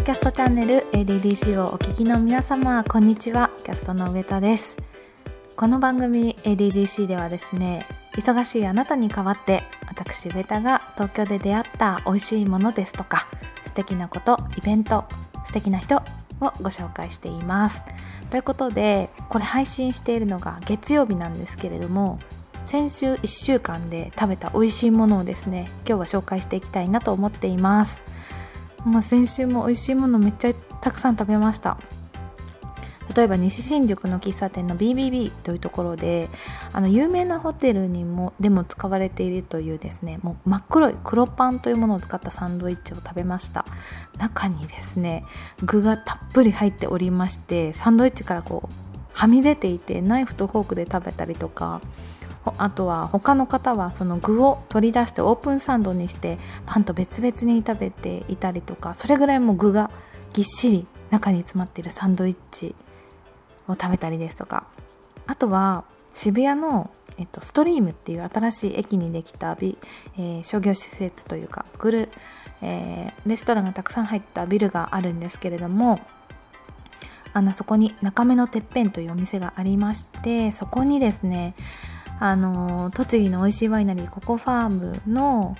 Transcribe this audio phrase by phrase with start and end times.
[0.00, 4.78] ドキャストチャンネル ADDC をお聞きの皆様こんにちはキャストの上田です。
[5.56, 13.28] この番組 ADDC ではですね忙しいあなたに代わって私上田が東京で出会った美味しいものですとか
[13.66, 15.04] 素敵なことイベント
[15.44, 16.00] 素敵な人を
[16.40, 17.82] ご紹介しています。
[18.30, 22.18] ということでこれ配信しているのが月曜日なんですけれども
[22.64, 28.00] 先週1週間で食べた美味しいものをですね今日は紹介していきたいなと思っています。
[28.84, 31.78] もう先週も美味しいものめっちゃたくさん食べました。
[33.14, 36.28] 例えば西新宿の喫茶店の BBB というところで
[36.72, 43.64] あの有名なホテルにもでも使われているというですねもう真っ黒い黒パンというものを使ったサンドイッチを食べました。
[44.18, 45.24] 中にですね
[45.64, 48.74] 具がたっぷり入っておりましてサンドイッチからこう
[49.12, 51.80] はみ出ていてナイフとフォークで食べたりとか
[52.44, 59.90] あとは他の方はその具を取り出してオープンサンドにしてパンと別々に食べていたりとかそれぐらいも具が
[60.32, 62.74] ぎっしり中に詰まっているサンドイッチ
[63.68, 64.66] を食べたりですとか。
[65.30, 72.08] あとは渋谷の、えっと、ストリームっていう新しい駅にできた、えー、商業施設というかグル、
[72.62, 76.00] えー、レストランがたくさん入ったビルがあるんですけれども
[77.32, 81.54] あのそこに中目のてっぺんというお店がありましてそこにですね
[82.20, 85.56] あの栃木の美味しいワイナリーココファームの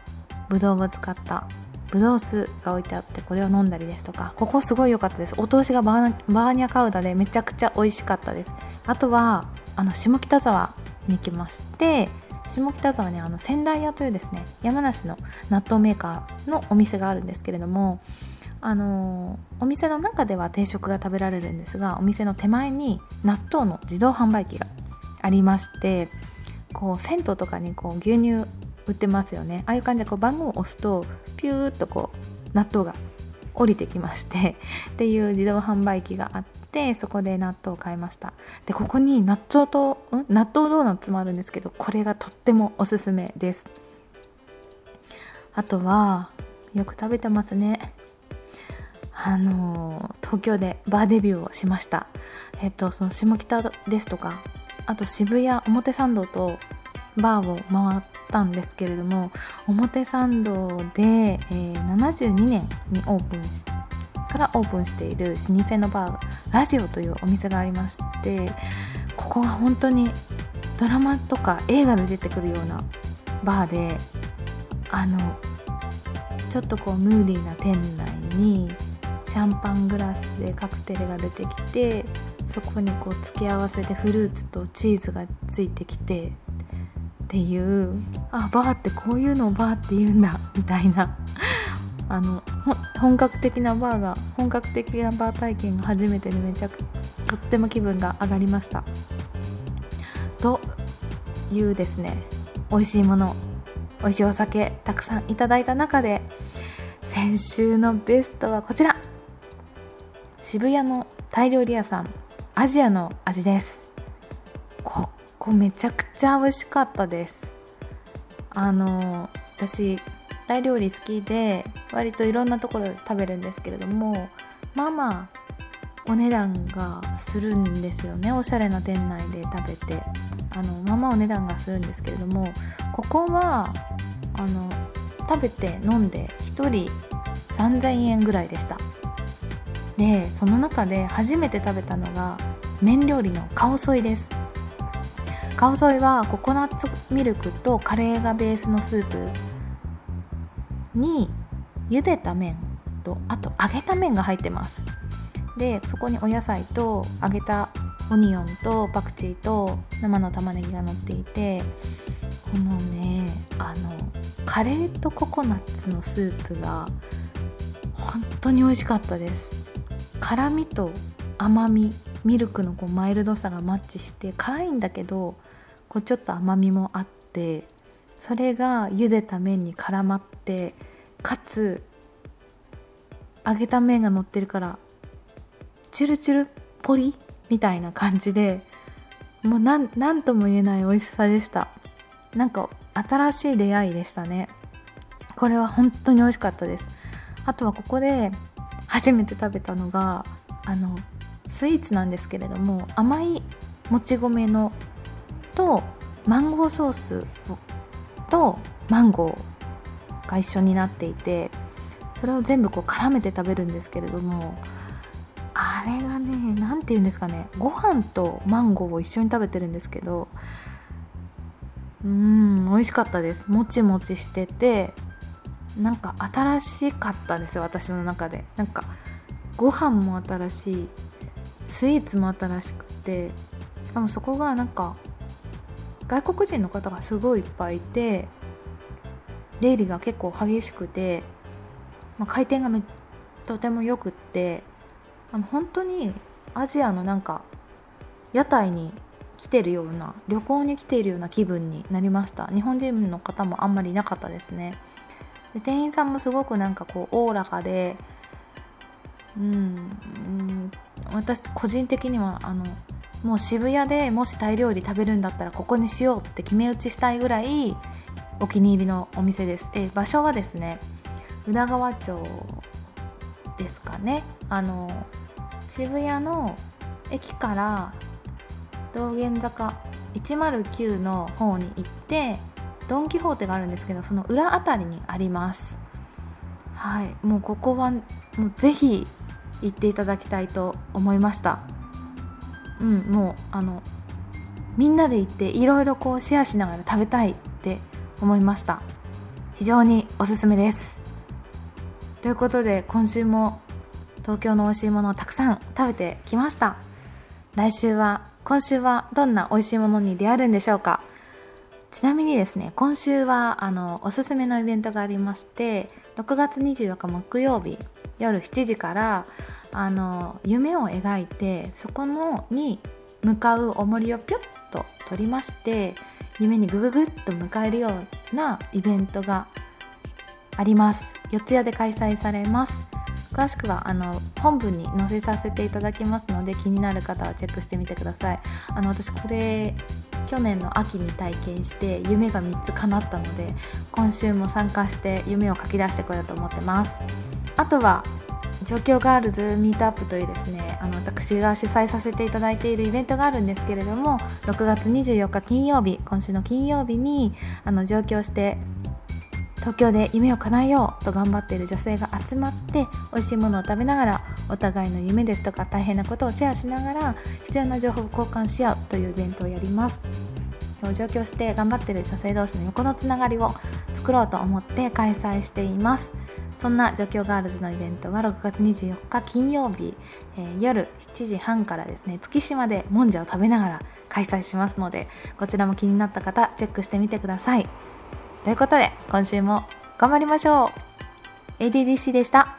[0.51, 1.49] ぶどうを使った
[1.91, 5.35] ブドウ酢が置いてあってこれを飲んだりですとかここすごい良かったです。
[5.39, 8.53] お通しがバーニャカウダでめちゃくちゃ美味しかったです。
[8.87, 10.75] あとはあの下北沢
[11.09, 12.09] に来まして
[12.47, 15.17] 下北沢にあの仙台屋というですね山梨の
[15.49, 18.01] 納豆メーカーのお店があるんですけれども
[18.61, 24.67] あのお店の中では定食が食べられるんですがお店の手前に納豆の自動販売機が
[25.23, 26.09] ありまして
[26.73, 28.47] こう銭湯とかにこう牛乳
[28.87, 29.63] 売ってますよね。
[29.67, 31.05] ああいう感じでこう番号を押すと
[31.37, 32.11] ピューッとこ
[32.53, 32.95] う納豆が
[33.55, 34.57] 降りてきまして
[34.91, 38.33] っていう自動販売機があってそこで納豆を買いました。
[38.67, 40.25] でここに納豆とん？
[40.29, 43.67] 納豆ドーナツもあるんですけどこれがとってもおすすめです。
[45.55, 46.31] あとは
[46.75, 47.93] よく食べてますね。
[49.23, 52.07] あの東京でバーデビューをしました。
[52.63, 54.41] えっとその下北ですとか
[54.91, 56.59] あと渋谷表参道と
[57.17, 59.31] バーを回ったんですけれども
[59.69, 63.63] 表参道で、えー、72年にオープンし
[64.29, 68.51] からオープンしている老舗のバーラジオというお店がありまして
[69.17, 70.11] ここが本当に
[70.77, 72.81] ドラマとか映画で出てくるような
[73.45, 73.97] バーで
[74.91, 75.19] あの
[76.51, 78.69] ちょっとこうムーディーな店内に
[79.29, 82.05] シャンパングラスでカクテルが出てきて
[82.51, 86.33] そこにこう付け合わせでフルーツとチーズがついてきて
[87.25, 88.03] っていう
[88.33, 91.17] あバーってこういうのをバーって言うんだみたいな。
[92.09, 92.43] あの
[93.01, 96.77] 本格的なバーが本格的なバー体験が初めてでめちゃく
[97.29, 98.83] とっても気分が上がりました。
[100.41, 100.59] と
[101.53, 102.21] いうですね
[102.69, 103.37] 美味しいもの
[104.01, 106.21] 美味しいお酒たくさんいただいた中で
[107.05, 108.97] 先週のベストはこちら。
[110.43, 112.11] 渋谷のタイ料理屋さん。
[112.55, 113.81] アジアの味です。
[114.85, 117.51] ここめちゃくちゃ美味しかったです。
[118.51, 119.99] あの私
[120.47, 124.29] タイ料理好きで割といろんなところで食べるんですけれども
[124.75, 128.33] まあまあお値段がするんですよね。
[128.33, 130.03] おしゃれな店内で食べて。
[130.53, 132.53] あのまあまあお値段がするんですけれども
[132.93, 133.69] ここは
[134.35, 134.69] あの
[135.29, 136.91] 食べて飲んで1人
[137.55, 138.77] 3000円ぐらいでした。
[140.01, 142.39] でその中で初めて食べたのが
[142.81, 144.31] 麺料理のカオソイです。
[145.57, 149.19] カオソイはココナッツミルクとカレーがベースのスープ
[150.95, 151.29] に
[151.91, 152.57] 茹でた麺
[153.05, 154.81] とあと揚げた麺が入ってます。
[155.59, 157.69] でそこにお野菜と揚げた
[158.11, 161.63] オニオンとパクチーと生の玉ねぎが乗っていて
[162.51, 163.27] このね
[163.59, 163.95] あの
[164.47, 166.89] カレーとココナッツのスープが
[167.93, 169.60] 本当に美味しかったです。
[170.21, 170.91] 辛みと
[171.39, 171.93] 甘み
[172.25, 175.37] ミルクのこうマイルドさがマッチして辛いんだけど
[175.89, 177.67] こうちょっと甘みもあって
[178.21, 180.75] それが茹でた麺に絡まって
[181.23, 181.83] かつ
[183.47, 184.79] 揚げた麺が乗ってるから
[185.91, 186.49] チュルチュル
[186.83, 187.15] ポリ
[187.49, 188.61] みたいな感じで
[189.43, 189.89] もう何
[190.23, 191.69] とも言えない美味しさでした。
[192.35, 194.49] なんか新しい出会いでしたね。
[195.35, 196.89] これは本当に美味しかったです。
[197.47, 198.31] あとはここで
[198.91, 200.25] 初めて食べたのが
[200.65, 200.99] あの
[201.49, 203.43] スイーツなんですけれども甘い
[203.89, 204.73] もち米の
[205.55, 205.83] と
[206.27, 207.27] マンゴーソース
[208.29, 208.59] と
[208.89, 211.51] マンゴーが一緒になっていて
[212.15, 214.59] それを全部こう絡めて食べるんですけれども
[215.55, 220.27] あれがね何て言うんですかねご飯とマンゴーを一緒に食べてるんですけど
[222.05, 223.47] うん美味しかったです。
[223.49, 224.95] もちもちしてて
[225.79, 228.45] なんか新しかったです私の中で。
[228.57, 228.85] なんか
[229.57, 230.89] ご飯も新しい
[231.69, 233.31] スイーツも新しくて。
[233.91, 234.95] しかもそこがなんか
[236.07, 238.29] 外国人の方がすごいいっぱいいて
[239.61, 241.25] 出入りが結構激しくて、
[242.19, 242.83] まあ、回転がめ
[243.47, 244.63] とてもよくって
[245.33, 246.15] あの本当に
[246.55, 247.43] アジアのなんか
[248.33, 248.93] 屋台に
[249.37, 252.47] 来てるような旅行に来ているような気分になりました。
[252.47, 254.79] 日本人の方もあんまりいなかったですね。
[255.55, 257.97] で店員さんもすごくなんかこうおおらかで
[259.37, 260.71] うん、うん、
[261.13, 262.65] 私個人的にはあの
[263.23, 267.77] もう渋谷でもしタイ料理食べるんだったらここにしようって決め打ちしたいぐらい
[268.41, 269.69] お気に入りのお店です。
[269.75, 270.81] え場所はですね
[271.47, 272.23] 宇田川町
[273.59, 274.23] ですかね。
[274.49, 274.91] あの
[275.69, 276.57] 渋谷の
[277.11, 277.93] 駅から
[278.95, 279.75] 道玄坂
[280.15, 282.39] 109の方に行って
[282.91, 285.79] ドン・キホーテがあるんですけどその裏あたりにあります。
[286.75, 287.15] はい。
[287.25, 288.01] もうここはも
[288.47, 289.07] うぜひ
[289.63, 291.61] 行っていただきたいと思いました。
[292.81, 293.81] うんもうあの
[294.77, 297.79] みんなで行っていろいろこうシェアしながら食べたいって
[298.21, 298.81] 思いました。
[299.55, 300.99] 非常におすすめです。
[302.23, 303.61] ということで今週も
[304.23, 306.75] 東京の美味しいものをたくさん食べてきました。
[307.55, 311.05] 来週は今週はどんな美味しいものに出会えるんでしょうか。
[311.91, 317.79] ちなみにですね今週はあのおすすめのイベントがありまして6月24日木曜日
[318.19, 319.27] 夜7時から
[319.73, 322.79] あの夢を描いてそこのに
[323.23, 324.41] 向かう重りをピュッ
[324.71, 325.95] と取りまして
[326.39, 327.91] 夢にグググッと迎えるよ
[328.33, 329.47] うなイベントが
[330.57, 331.15] あります。
[331.31, 332.73] 四谷で開催されます。
[333.33, 338.41] 詳しくはあの本文に載せさせていただきますので気になる方はチェックしてみてください。
[338.69, 339.75] あの私これ
[340.31, 343.49] 去年の秋に体験して夢が3つ叶ったので
[343.91, 346.97] 今週も参加して夢を書き出してこようと思ってます。
[347.57, 348.05] あとは
[348.63, 357.35] 状況ガールズミートアップというですねあの私が主催させていただいているイベントがあるんですけれども6月24日金曜日今週の金曜日に
[357.65, 358.59] あの上京して
[359.61, 367.17] 東京で夢を叶えようと頑張っている女性が集まって美味しいものを食べながらお互いの夢ですとか大変なことをシェアしながら
[367.47, 370.01] 必要な情報を交換し合うというイベントをやります。
[370.95, 373.51] 上京して頑張っている女性同士の横のつながりを
[373.93, 376.11] 作ろうと思って開催しています。
[376.59, 379.95] そんな上京ガールズのイベントは6月24日金曜日、
[380.37, 385.09] えー、夜7時半からですね月島でもんじゃを食べながら開催しますので
[385.39, 387.69] こちらも気になった方チェックしてみてください。
[388.45, 389.67] ということで今週も
[389.99, 390.73] 頑張りましょ
[391.59, 391.63] う。
[391.63, 392.57] ADDC でした。